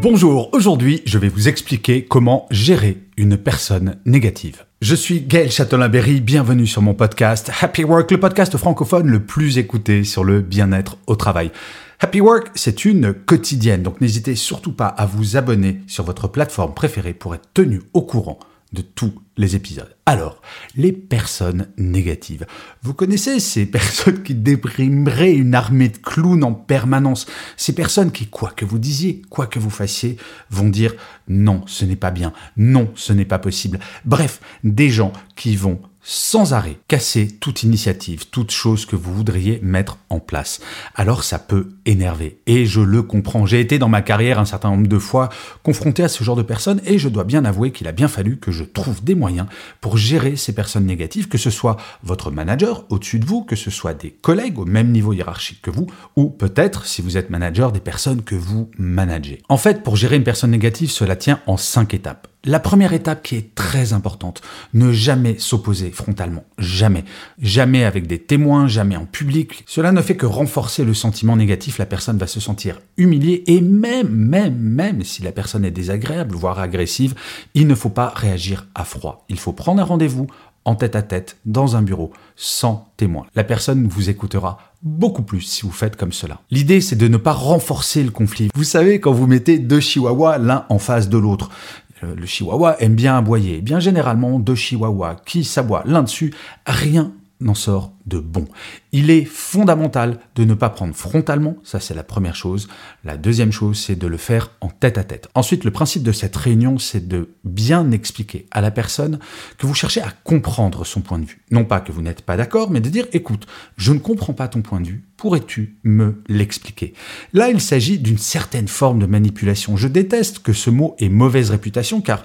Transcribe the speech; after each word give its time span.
Bonjour, 0.00 0.50
aujourd'hui 0.52 1.02
je 1.06 1.18
vais 1.18 1.28
vous 1.28 1.48
expliquer 1.48 2.04
comment 2.04 2.46
gérer 2.52 2.98
une 3.16 3.36
personne 3.36 3.96
négative. 4.06 4.64
Je 4.80 4.94
suis 4.94 5.22
Gaël 5.22 5.50
Châtelain-Berry, 5.50 6.20
bienvenue 6.20 6.68
sur 6.68 6.82
mon 6.82 6.94
podcast 6.94 7.50
Happy 7.60 7.82
Work, 7.82 8.12
le 8.12 8.20
podcast 8.20 8.56
francophone 8.56 9.08
le 9.08 9.26
plus 9.26 9.58
écouté 9.58 10.04
sur 10.04 10.22
le 10.22 10.40
bien-être 10.40 10.98
au 11.08 11.16
travail. 11.16 11.50
Happy 11.98 12.20
Work, 12.20 12.52
c'est 12.54 12.84
une 12.84 13.12
quotidienne, 13.12 13.82
donc 13.82 14.00
n'hésitez 14.00 14.36
surtout 14.36 14.72
pas 14.72 14.86
à 14.86 15.04
vous 15.04 15.36
abonner 15.36 15.80
sur 15.88 16.04
votre 16.04 16.28
plateforme 16.28 16.74
préférée 16.74 17.12
pour 17.12 17.34
être 17.34 17.48
tenu 17.52 17.82
au 17.92 18.02
courant 18.02 18.38
de 18.72 18.82
tous 18.82 19.14
les 19.36 19.56
épisodes. 19.56 19.94
Alors, 20.04 20.42
les 20.76 20.92
personnes 20.92 21.68
négatives. 21.78 22.46
Vous 22.82 22.94
connaissez 22.94 23.40
ces 23.40 23.66
personnes 23.70 24.22
qui 24.22 24.34
déprimeraient 24.34 25.34
une 25.34 25.54
armée 25.54 25.88
de 25.88 25.96
clowns 25.96 26.44
en 26.44 26.52
permanence? 26.52 27.26
Ces 27.56 27.74
personnes 27.74 28.12
qui, 28.12 28.26
quoi 28.26 28.50
que 28.50 28.64
vous 28.64 28.78
disiez, 28.78 29.22
quoi 29.30 29.46
que 29.46 29.58
vous 29.58 29.70
fassiez, 29.70 30.16
vont 30.50 30.68
dire 30.68 30.94
non, 31.28 31.62
ce 31.66 31.84
n'est 31.84 31.96
pas 31.96 32.10
bien, 32.10 32.32
non, 32.56 32.90
ce 32.94 33.12
n'est 33.12 33.24
pas 33.24 33.38
possible. 33.38 33.80
Bref, 34.04 34.40
des 34.64 34.90
gens 34.90 35.12
qui 35.36 35.56
vont 35.56 35.80
sans 36.10 36.54
arrêt 36.54 36.78
casser 36.88 37.28
toute 37.28 37.64
initiative, 37.64 38.30
toute 38.30 38.50
chose 38.50 38.86
que 38.86 38.96
vous 38.96 39.12
voudriez 39.12 39.60
mettre 39.62 39.98
en 40.08 40.20
place. 40.20 40.60
Alors 40.94 41.22
ça 41.22 41.38
peut 41.38 41.68
énerver. 41.84 42.40
Et 42.46 42.64
je 42.64 42.80
le 42.80 43.02
comprends. 43.02 43.44
J'ai 43.44 43.60
été 43.60 43.78
dans 43.78 43.90
ma 43.90 44.00
carrière 44.00 44.38
un 44.38 44.46
certain 44.46 44.70
nombre 44.70 44.86
de 44.86 44.98
fois 44.98 45.28
confronté 45.62 46.02
à 46.02 46.08
ce 46.08 46.24
genre 46.24 46.34
de 46.34 46.42
personnes 46.42 46.80
et 46.86 46.98
je 46.98 47.10
dois 47.10 47.24
bien 47.24 47.44
avouer 47.44 47.72
qu'il 47.72 47.88
a 47.88 47.92
bien 47.92 48.08
fallu 48.08 48.38
que 48.38 48.50
je 48.50 48.64
trouve 48.64 49.04
des 49.04 49.14
moyens 49.14 49.48
pour 49.82 49.98
gérer 49.98 50.36
ces 50.36 50.54
personnes 50.54 50.86
négatives, 50.86 51.28
que 51.28 51.36
ce 51.36 51.50
soit 51.50 51.76
votre 52.02 52.30
manager 52.30 52.86
au-dessus 52.88 53.18
de 53.18 53.26
vous, 53.26 53.44
que 53.44 53.56
ce 53.56 53.70
soit 53.70 53.92
des 53.92 54.10
collègues 54.10 54.58
au 54.58 54.64
même 54.64 54.92
niveau 54.92 55.12
hiérarchique 55.12 55.60
que 55.60 55.70
vous, 55.70 55.88
ou 56.16 56.30
peut-être, 56.30 56.86
si 56.86 57.02
vous 57.02 57.18
êtes 57.18 57.28
manager, 57.28 57.70
des 57.70 57.80
personnes 57.80 58.22
que 58.22 58.34
vous 58.34 58.70
managez. 58.78 59.42
En 59.50 59.58
fait, 59.58 59.82
pour 59.82 59.96
gérer 59.96 60.16
une 60.16 60.24
personne 60.24 60.52
négative, 60.52 60.90
cela 60.90 61.16
tient 61.16 61.40
en 61.46 61.58
cinq 61.58 61.92
étapes. 61.92 62.28
La 62.44 62.60
première 62.60 62.92
étape 62.92 63.24
qui 63.24 63.34
est 63.34 63.54
très 63.56 63.92
importante, 63.92 64.42
ne 64.72 64.92
jamais 64.92 65.36
s'opposer 65.38 65.90
frontalement, 65.90 66.44
jamais. 66.56 67.04
Jamais 67.42 67.84
avec 67.84 68.06
des 68.06 68.20
témoins, 68.20 68.68
jamais 68.68 68.96
en 68.96 69.06
public. 69.06 69.64
Cela 69.66 69.90
ne 69.90 70.00
fait 70.00 70.16
que 70.16 70.24
renforcer 70.24 70.84
le 70.84 70.94
sentiment 70.94 71.34
négatif, 71.34 71.78
la 71.78 71.86
personne 71.86 72.16
va 72.16 72.28
se 72.28 72.38
sentir 72.38 72.80
humiliée 72.96 73.42
et 73.48 73.60
même, 73.60 74.10
même, 74.10 74.56
même 74.56 75.02
si 75.02 75.22
la 75.22 75.32
personne 75.32 75.64
est 75.64 75.72
désagréable, 75.72 76.36
voire 76.36 76.60
agressive, 76.60 77.14
il 77.54 77.66
ne 77.66 77.74
faut 77.74 77.90
pas 77.90 78.12
réagir 78.14 78.68
à 78.76 78.84
froid. 78.84 79.24
Il 79.28 79.38
faut 79.38 79.52
prendre 79.52 79.82
un 79.82 79.84
rendez-vous 79.84 80.28
en 80.64 80.74
tête 80.74 80.96
à 80.96 81.02
tête 81.02 81.38
dans 81.46 81.76
un 81.76 81.82
bureau 81.82 82.12
sans 82.36 82.92
témoin. 82.98 83.26
La 83.34 83.42
personne 83.42 83.88
vous 83.88 84.10
écoutera 84.10 84.58
beaucoup 84.82 85.22
plus 85.22 85.40
si 85.40 85.62
vous 85.62 85.72
faites 85.72 85.96
comme 85.96 86.12
cela. 86.12 86.40
L'idée, 86.50 86.80
c'est 86.80 86.94
de 86.94 87.08
ne 87.08 87.16
pas 87.16 87.32
renforcer 87.32 88.04
le 88.04 88.10
conflit. 88.10 88.50
Vous 88.54 88.64
savez, 88.64 89.00
quand 89.00 89.12
vous 89.12 89.26
mettez 89.26 89.58
deux 89.58 89.80
chihuahuas 89.80 90.38
l'un 90.38 90.66
en 90.68 90.78
face 90.78 91.08
de 91.08 91.16
l'autre, 91.16 91.50
le 92.02 92.26
chihuahua 92.26 92.80
aime 92.80 92.94
bien 92.94 93.16
aboyer. 93.16 93.56
Eh 93.58 93.62
bien 93.62 93.80
généralement, 93.80 94.38
deux 94.38 94.54
chihuahuas 94.54 95.16
qui 95.24 95.44
s'aboient 95.44 95.82
l'un 95.86 96.02
dessus, 96.02 96.34
rien 96.66 97.12
n'en 97.40 97.54
sort 97.54 97.92
de 98.06 98.18
bon. 98.18 98.46
Il 98.92 99.10
est 99.10 99.24
fondamental 99.24 100.18
de 100.34 100.44
ne 100.44 100.54
pas 100.54 100.70
prendre 100.70 100.94
frontalement, 100.94 101.56
ça 101.62 101.78
c'est 101.78 101.94
la 101.94 102.02
première 102.02 102.34
chose. 102.34 102.68
La 103.04 103.16
deuxième 103.16 103.52
chose, 103.52 103.78
c'est 103.78 103.96
de 103.96 104.06
le 104.06 104.16
faire 104.16 104.50
en 104.60 104.68
tête 104.68 104.98
à 104.98 105.04
tête. 105.04 105.28
Ensuite, 105.34 105.64
le 105.64 105.70
principe 105.70 106.02
de 106.02 106.12
cette 106.12 106.36
réunion, 106.36 106.78
c'est 106.78 107.06
de 107.06 107.34
bien 107.44 107.90
expliquer 107.90 108.46
à 108.50 108.60
la 108.60 108.70
personne 108.70 109.18
que 109.58 109.66
vous 109.66 109.74
cherchez 109.74 110.00
à 110.00 110.12
comprendre 110.24 110.84
son 110.84 111.00
point 111.00 111.18
de 111.18 111.26
vue. 111.26 111.42
Non 111.50 111.64
pas 111.64 111.80
que 111.80 111.92
vous 111.92 112.02
n'êtes 112.02 112.22
pas 112.22 112.36
d'accord, 112.36 112.70
mais 112.70 112.80
de 112.80 112.88
dire, 112.88 113.06
écoute, 113.12 113.46
je 113.76 113.92
ne 113.92 113.98
comprends 113.98 114.32
pas 114.32 114.48
ton 114.48 114.62
point 114.62 114.80
de 114.80 114.88
vue, 114.88 115.04
pourrais-tu 115.16 115.78
me 115.84 116.22
l'expliquer? 116.28 116.94
Là, 117.32 117.50
il 117.50 117.60
s'agit 117.60 117.98
d'une 117.98 118.18
certaine 118.18 118.68
forme 118.68 118.98
de 118.98 119.06
manipulation. 119.06 119.76
Je 119.76 119.88
déteste 119.88 120.40
que 120.40 120.52
ce 120.52 120.70
mot 120.70 120.96
ait 120.98 121.08
mauvaise 121.08 121.50
réputation, 121.50 122.00
car 122.00 122.24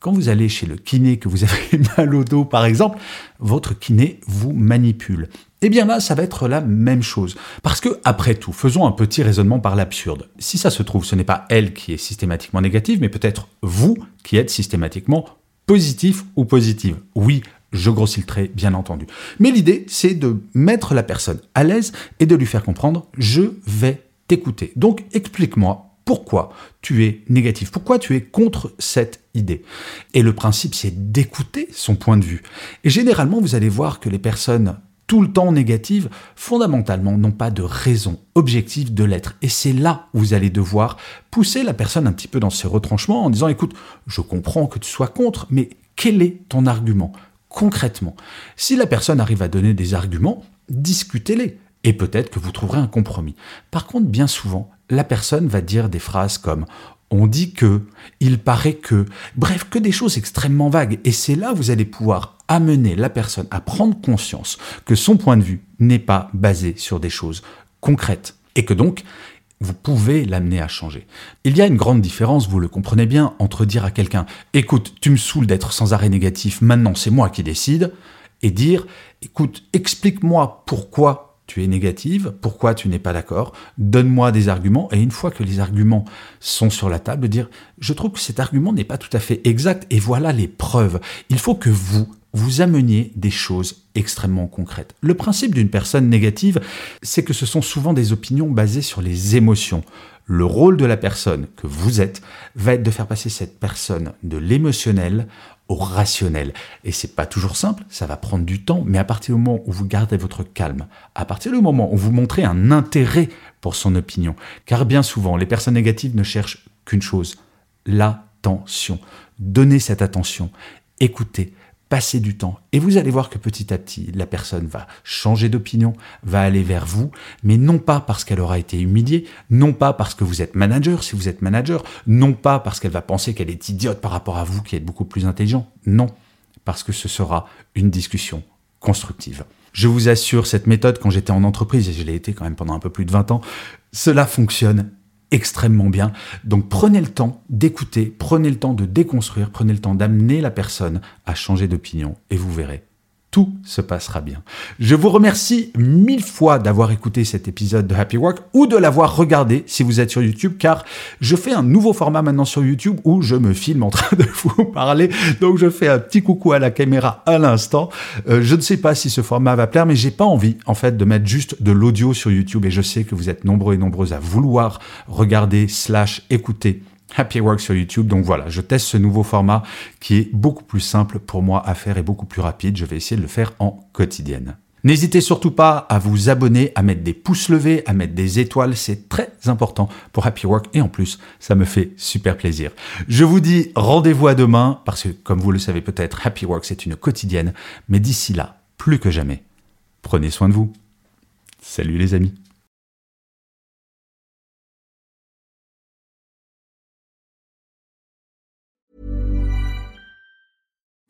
quand 0.00 0.12
vous 0.12 0.28
allez 0.28 0.48
chez 0.48 0.66
le 0.66 0.76
kiné, 0.76 1.18
que 1.18 1.28
vous 1.28 1.44
avez 1.44 1.80
mal 1.96 2.14
au 2.14 2.24
dos 2.24 2.44
par 2.44 2.64
exemple, 2.64 2.98
votre 3.38 3.78
kiné 3.78 4.20
vous 4.26 4.52
manipule. 4.52 5.28
Eh 5.62 5.68
bien 5.68 5.86
là, 5.86 6.00
ça 6.00 6.14
va 6.14 6.22
être 6.22 6.48
la 6.48 6.60
même 6.60 7.02
chose. 7.02 7.36
Parce 7.62 7.80
que, 7.80 7.98
après 8.04 8.34
tout, 8.34 8.52
faisons 8.52 8.86
un 8.86 8.92
petit 8.92 9.22
raisonnement 9.22 9.58
par 9.58 9.74
l'absurde. 9.74 10.28
Si 10.38 10.58
ça 10.58 10.70
se 10.70 10.82
trouve, 10.82 11.04
ce 11.04 11.14
n'est 11.14 11.24
pas 11.24 11.46
elle 11.48 11.72
qui 11.72 11.92
est 11.92 11.96
systématiquement 11.96 12.60
négative, 12.60 12.98
mais 13.00 13.08
peut-être 13.08 13.48
vous 13.62 13.96
qui 14.22 14.36
êtes 14.36 14.50
systématiquement 14.50 15.26
positif 15.66 16.24
ou 16.36 16.44
positive. 16.44 16.98
Oui, 17.14 17.42
je 17.72 17.90
grossis 17.90 18.20
le 18.20 18.26
trait, 18.26 18.50
bien 18.54 18.74
entendu. 18.74 19.06
Mais 19.38 19.50
l'idée, 19.50 19.84
c'est 19.88 20.14
de 20.14 20.40
mettre 20.54 20.94
la 20.94 21.02
personne 21.02 21.40
à 21.54 21.64
l'aise 21.64 21.92
et 22.20 22.26
de 22.26 22.36
lui 22.36 22.46
faire 22.46 22.62
comprendre, 22.62 23.06
je 23.16 23.42
vais 23.66 24.02
t'écouter. 24.28 24.72
Donc, 24.76 25.04
explique-moi 25.12 25.85
pourquoi 26.06 26.52
tu 26.82 27.04
es 27.04 27.22
négatif, 27.28 27.72
pourquoi 27.72 27.98
tu 27.98 28.14
es 28.14 28.22
contre 28.22 28.72
cette 28.78 29.20
idée? 29.34 29.64
Et 30.14 30.22
le 30.22 30.32
principe, 30.32 30.74
c'est 30.74 31.10
d'écouter 31.12 31.68
son 31.72 31.96
point 31.96 32.16
de 32.16 32.24
vue. 32.24 32.42
Et 32.84 32.90
généralement, 32.90 33.40
vous 33.40 33.56
allez 33.56 33.68
voir 33.68 33.98
que 33.98 34.08
les 34.08 34.20
personnes 34.20 34.76
tout 35.08 35.20
le 35.20 35.32
temps 35.32 35.50
négatives, 35.52 36.08
fondamentalement, 36.36 37.18
n'ont 37.18 37.32
pas 37.32 37.50
de 37.50 37.62
raison 37.62 38.20
objective 38.36 38.94
de 38.94 39.02
l'être. 39.02 39.34
Et 39.42 39.48
c'est 39.48 39.72
là 39.72 40.06
où 40.14 40.20
vous 40.20 40.34
allez 40.34 40.48
devoir 40.48 40.96
pousser 41.30 41.64
la 41.64 41.74
personne 41.74 42.06
un 42.06 42.12
petit 42.12 42.28
peu 42.28 42.40
dans 42.40 42.50
ses 42.50 42.68
retranchements 42.68 43.24
en 43.24 43.30
disant, 43.30 43.48
écoute, 43.48 43.74
je 44.06 44.20
comprends 44.20 44.66
que 44.68 44.78
tu 44.78 44.90
sois 44.90 45.08
contre, 45.08 45.48
mais 45.50 45.70
quel 45.96 46.22
est 46.22 46.48
ton 46.48 46.66
argument? 46.66 47.12
Concrètement 47.48 48.14
Si 48.56 48.76
la 48.76 48.86
personne 48.86 49.18
arrive 49.20 49.42
à 49.42 49.48
donner 49.48 49.74
des 49.74 49.94
arguments, 49.94 50.44
discutez-les. 50.68 51.58
Et 51.84 51.92
peut-être 51.92 52.30
que 52.30 52.40
vous 52.40 52.52
trouverez 52.52 52.78
un 52.78 52.88
compromis. 52.88 53.36
Par 53.70 53.86
contre, 53.86 54.06
bien 54.06 54.26
souvent, 54.26 54.70
la 54.90 55.04
personne 55.04 55.48
va 55.48 55.60
dire 55.60 55.88
des 55.88 55.98
phrases 55.98 56.38
comme 56.38 56.66
on 57.10 57.26
dit 57.26 57.52
que, 57.52 57.82
il 58.20 58.38
paraît 58.38 58.74
que, 58.74 59.06
bref, 59.36 59.68
que 59.70 59.78
des 59.78 59.92
choses 59.92 60.18
extrêmement 60.18 60.70
vagues. 60.70 60.98
Et 61.04 61.12
c'est 61.12 61.36
là 61.36 61.52
où 61.52 61.56
vous 61.56 61.70
allez 61.70 61.84
pouvoir 61.84 62.36
amener 62.48 62.96
la 62.96 63.10
personne 63.10 63.46
à 63.50 63.60
prendre 63.60 64.00
conscience 64.00 64.58
que 64.84 64.94
son 64.94 65.16
point 65.16 65.36
de 65.36 65.42
vue 65.42 65.62
n'est 65.78 65.98
pas 65.98 66.30
basé 66.34 66.74
sur 66.76 67.00
des 67.00 67.10
choses 67.10 67.42
concrètes. 67.80 68.36
Et 68.56 68.64
que 68.64 68.74
donc, 68.74 69.04
vous 69.60 69.72
pouvez 69.72 70.24
l'amener 70.24 70.60
à 70.60 70.68
changer. 70.68 71.06
Il 71.44 71.56
y 71.56 71.62
a 71.62 71.66
une 71.66 71.76
grande 71.76 72.00
différence, 72.00 72.48
vous 72.48 72.60
le 72.60 72.68
comprenez 72.68 73.06
bien, 73.06 73.34
entre 73.38 73.64
dire 73.64 73.84
à 73.84 73.90
quelqu'un 73.90 74.26
Écoute, 74.52 74.94
tu 75.00 75.10
me 75.10 75.16
saoules 75.16 75.46
d'être 75.46 75.72
sans 75.72 75.94
arrêt 75.94 76.08
négatif, 76.08 76.60
maintenant 76.60 76.94
c'est 76.94 77.10
moi 77.10 77.30
qui 77.30 77.42
décide, 77.42 77.92
et 78.42 78.50
dire 78.50 78.86
Écoute, 79.22 79.62
explique-moi 79.72 80.64
pourquoi 80.66 81.35
tu 81.46 81.62
es 81.62 81.66
négative, 81.66 82.34
pourquoi 82.40 82.74
tu 82.74 82.88
n'es 82.88 82.98
pas 82.98 83.12
d'accord, 83.12 83.52
donne-moi 83.78 84.32
des 84.32 84.48
arguments, 84.48 84.88
et 84.92 85.00
une 85.00 85.10
fois 85.10 85.30
que 85.30 85.42
les 85.42 85.60
arguments 85.60 86.04
sont 86.40 86.70
sur 86.70 86.88
la 86.88 86.98
table, 86.98 87.28
dire, 87.28 87.48
je 87.78 87.92
trouve 87.92 88.12
que 88.12 88.20
cet 88.20 88.40
argument 88.40 88.72
n'est 88.72 88.84
pas 88.84 88.98
tout 88.98 89.14
à 89.14 89.20
fait 89.20 89.40
exact, 89.44 89.86
et 89.90 90.00
voilà 90.00 90.32
les 90.32 90.48
preuves. 90.48 91.00
Il 91.30 91.38
faut 91.38 91.54
que 91.54 91.70
vous, 91.70 92.08
vous 92.32 92.60
ameniez 92.60 93.12
des 93.16 93.30
choses 93.30 93.84
extrêmement 93.94 94.46
concrètes. 94.46 94.94
Le 95.00 95.14
principe 95.14 95.54
d'une 95.54 95.70
personne 95.70 96.08
négative, 96.08 96.60
c'est 97.02 97.22
que 97.22 97.32
ce 97.32 97.46
sont 97.46 97.62
souvent 97.62 97.92
des 97.92 98.12
opinions 98.12 98.50
basées 98.50 98.82
sur 98.82 99.00
les 99.00 99.36
émotions. 99.36 99.82
Le 100.28 100.44
rôle 100.44 100.76
de 100.76 100.84
la 100.84 100.96
personne 100.96 101.46
que 101.56 101.68
vous 101.68 102.00
êtes 102.00 102.20
va 102.56 102.74
être 102.74 102.82
de 102.82 102.90
faire 102.90 103.06
passer 103.06 103.28
cette 103.30 103.60
personne 103.60 104.12
de 104.24 104.36
l'émotionnel 104.36 105.28
au 105.68 105.74
rationnel. 105.74 106.52
Et 106.84 106.92
c'est 106.92 107.14
pas 107.14 107.26
toujours 107.26 107.56
simple, 107.56 107.84
ça 107.88 108.06
va 108.06 108.16
prendre 108.16 108.44
du 108.44 108.64
temps, 108.64 108.82
mais 108.86 108.98
à 108.98 109.04
partir 109.04 109.34
du 109.34 109.42
moment 109.42 109.62
où 109.66 109.72
vous 109.72 109.84
gardez 109.84 110.16
votre 110.16 110.42
calme, 110.42 110.86
à 111.14 111.24
partir 111.24 111.52
du 111.52 111.60
moment 111.60 111.92
où 111.92 111.96
vous 111.96 112.12
montrez 112.12 112.44
un 112.44 112.70
intérêt 112.70 113.28
pour 113.60 113.74
son 113.74 113.94
opinion, 113.94 114.36
car 114.64 114.86
bien 114.86 115.02
souvent, 115.02 115.36
les 115.36 115.46
personnes 115.46 115.74
négatives 115.74 116.16
ne 116.16 116.22
cherchent 116.22 116.66
qu'une 116.84 117.02
chose, 117.02 117.36
l'attention. 117.84 118.98
Donnez 119.38 119.80
cette 119.80 120.02
attention, 120.02 120.50
écoutez, 121.00 121.52
passez 121.88 122.20
du 122.20 122.36
temps. 122.36 122.58
Et 122.72 122.78
vous 122.78 122.96
allez 122.96 123.10
voir 123.10 123.30
que 123.30 123.38
petit 123.38 123.72
à 123.72 123.78
petit, 123.78 124.10
la 124.14 124.26
personne 124.26 124.66
va 124.66 124.86
changer 125.04 125.48
d'opinion, 125.48 125.92
va 126.22 126.42
aller 126.42 126.62
vers 126.62 126.86
vous, 126.86 127.10
mais 127.42 127.56
non 127.56 127.78
pas 127.78 128.00
parce 128.00 128.24
qu'elle 128.24 128.40
aura 128.40 128.58
été 128.58 128.80
humiliée, 128.80 129.26
non 129.50 129.72
pas 129.72 129.92
parce 129.92 130.14
que 130.14 130.24
vous 130.24 130.42
êtes 130.42 130.54
manager, 130.54 131.04
si 131.04 131.14
vous 131.14 131.28
êtes 131.28 131.42
manager, 131.42 131.84
non 132.06 132.32
pas 132.32 132.58
parce 132.58 132.80
qu'elle 132.80 132.90
va 132.90 133.02
penser 133.02 133.34
qu'elle 133.34 133.50
est 133.50 133.68
idiote 133.68 134.00
par 134.00 134.10
rapport 134.10 134.38
à 134.38 134.44
vous 134.44 134.62
qui 134.62 134.76
êtes 134.76 134.84
beaucoup 134.84 135.04
plus 135.04 135.26
intelligent, 135.26 135.70
non, 135.86 136.08
parce 136.64 136.82
que 136.82 136.92
ce 136.92 137.08
sera 137.08 137.48
une 137.74 137.90
discussion 137.90 138.42
constructive. 138.80 139.44
Je 139.72 139.88
vous 139.88 140.08
assure, 140.08 140.46
cette 140.46 140.66
méthode, 140.66 140.98
quand 140.98 141.10
j'étais 141.10 141.32
en 141.32 141.44
entreprise, 141.44 141.88
et 141.88 141.92
je 141.92 142.02
l'ai 142.02 142.14
été 142.14 142.32
quand 142.32 142.44
même 142.44 142.56
pendant 142.56 142.74
un 142.74 142.78
peu 142.78 142.90
plus 142.90 143.04
de 143.04 143.12
20 143.12 143.30
ans, 143.30 143.40
cela 143.92 144.26
fonctionne 144.26 144.90
extrêmement 145.30 145.90
bien. 145.90 146.12
Donc 146.44 146.68
prenez 146.68 147.00
le 147.00 147.08
temps 147.08 147.42
d'écouter, 147.50 148.14
prenez 148.18 148.50
le 148.50 148.58
temps 148.58 148.74
de 148.74 148.84
déconstruire, 148.84 149.50
prenez 149.50 149.72
le 149.72 149.80
temps 149.80 149.94
d'amener 149.94 150.40
la 150.40 150.50
personne 150.50 151.00
à 151.24 151.34
changer 151.34 151.68
d'opinion 151.68 152.16
et 152.30 152.36
vous 152.36 152.52
verrez, 152.52 152.85
tout 153.36 153.52
se 153.64 153.82
passera 153.82 154.22
bien. 154.22 154.42
Je 154.78 154.94
vous 154.94 155.10
remercie 155.10 155.70
mille 155.76 156.22
fois 156.22 156.58
d'avoir 156.58 156.90
écouté 156.90 157.22
cet 157.26 157.48
épisode 157.48 157.86
de 157.86 157.94
Happy 157.94 158.16
Work 158.16 158.38
ou 158.54 158.66
de 158.66 158.78
l'avoir 158.78 159.14
regardé 159.14 159.62
si 159.66 159.82
vous 159.82 160.00
êtes 160.00 160.08
sur 160.08 160.22
YouTube, 160.22 160.54
car 160.58 160.86
je 161.20 161.36
fais 161.36 161.52
un 161.52 161.62
nouveau 161.62 161.92
format 161.92 162.22
maintenant 162.22 162.46
sur 162.46 162.64
YouTube 162.64 162.98
où 163.04 163.20
je 163.20 163.36
me 163.36 163.52
filme 163.52 163.82
en 163.82 163.90
train 163.90 164.16
de 164.16 164.24
vous 164.24 164.64
parler. 164.64 165.10
Donc 165.42 165.58
je 165.58 165.68
fais 165.68 165.86
un 165.86 165.98
petit 165.98 166.22
coucou 166.22 166.52
à 166.52 166.58
la 166.58 166.70
caméra 166.70 167.22
à 167.26 167.36
l'instant. 167.36 167.90
Euh, 168.26 168.40
je 168.40 168.56
ne 168.56 168.62
sais 168.62 168.78
pas 168.78 168.94
si 168.94 169.10
ce 169.10 169.20
format 169.20 169.54
va 169.54 169.66
plaire, 169.66 169.84
mais 169.84 169.96
j'ai 169.96 170.12
pas 170.12 170.24
envie 170.24 170.56
en 170.64 170.72
fait 170.72 170.96
de 170.96 171.04
mettre 171.04 171.26
juste 171.26 171.62
de 171.62 171.72
l'audio 171.72 172.14
sur 172.14 172.30
YouTube 172.30 172.64
et 172.64 172.70
je 172.70 172.80
sais 172.80 173.04
que 173.04 173.14
vous 173.14 173.28
êtes 173.28 173.44
nombreux 173.44 173.74
et 173.74 173.76
nombreuses 173.76 174.14
à 174.14 174.18
vouloir 174.18 174.78
regarder 175.08 175.68
slash 175.68 176.22
écouter 176.30 176.80
Happy 177.14 177.40
Work 177.40 177.60
sur 177.60 177.74
YouTube. 177.74 178.06
Donc 178.06 178.24
voilà, 178.24 178.48
je 178.48 178.60
teste 178.60 178.86
ce 178.86 178.96
nouveau 178.96 179.22
format 179.22 179.62
qui 180.00 180.16
est 180.16 180.30
beaucoup 180.32 180.64
plus 180.64 180.80
simple 180.80 181.18
pour 181.18 181.42
moi 181.42 181.66
à 181.66 181.74
faire 181.74 181.98
et 181.98 182.02
beaucoup 182.02 182.26
plus 182.26 182.40
rapide. 182.40 182.76
Je 182.76 182.84
vais 182.84 182.96
essayer 182.96 183.16
de 183.16 183.22
le 183.22 183.28
faire 183.28 183.52
en 183.58 183.80
quotidienne. 183.92 184.56
N'hésitez 184.86 185.20
surtout 185.20 185.50
pas 185.50 185.78
à 185.88 185.98
vous 185.98 186.28
abonner, 186.28 186.70
à 186.76 186.82
mettre 186.84 187.02
des 187.02 187.12
pouces 187.12 187.48
levés, 187.48 187.82
à 187.86 187.92
mettre 187.92 188.14
des 188.14 188.38
étoiles, 188.38 188.76
c'est 188.76 189.08
très 189.08 189.32
important 189.46 189.88
pour 190.12 190.26
Happy 190.26 190.46
Work 190.46 190.66
et 190.74 190.80
en 190.80 190.88
plus, 190.88 191.18
ça 191.40 191.56
me 191.56 191.64
fait 191.64 191.90
super 191.96 192.36
plaisir. 192.36 192.70
Je 193.08 193.24
vous 193.24 193.40
dis 193.40 193.72
rendez-vous 193.74 194.28
à 194.28 194.36
demain 194.36 194.80
parce 194.84 195.02
que 195.02 195.08
comme 195.08 195.40
vous 195.40 195.50
le 195.50 195.58
savez 195.58 195.80
peut-être, 195.80 196.24
Happy 196.24 196.46
Work 196.46 196.64
c'est 196.64 196.86
une 196.86 196.94
quotidienne, 196.94 197.52
mais 197.88 197.98
d'ici 197.98 198.32
là, 198.32 198.60
plus 198.78 199.00
que 199.00 199.10
jamais, 199.10 199.42
prenez 200.02 200.30
soin 200.30 200.48
de 200.48 200.54
vous. 200.54 200.72
Salut 201.60 201.98
les 201.98 202.14
amis. 202.14 202.32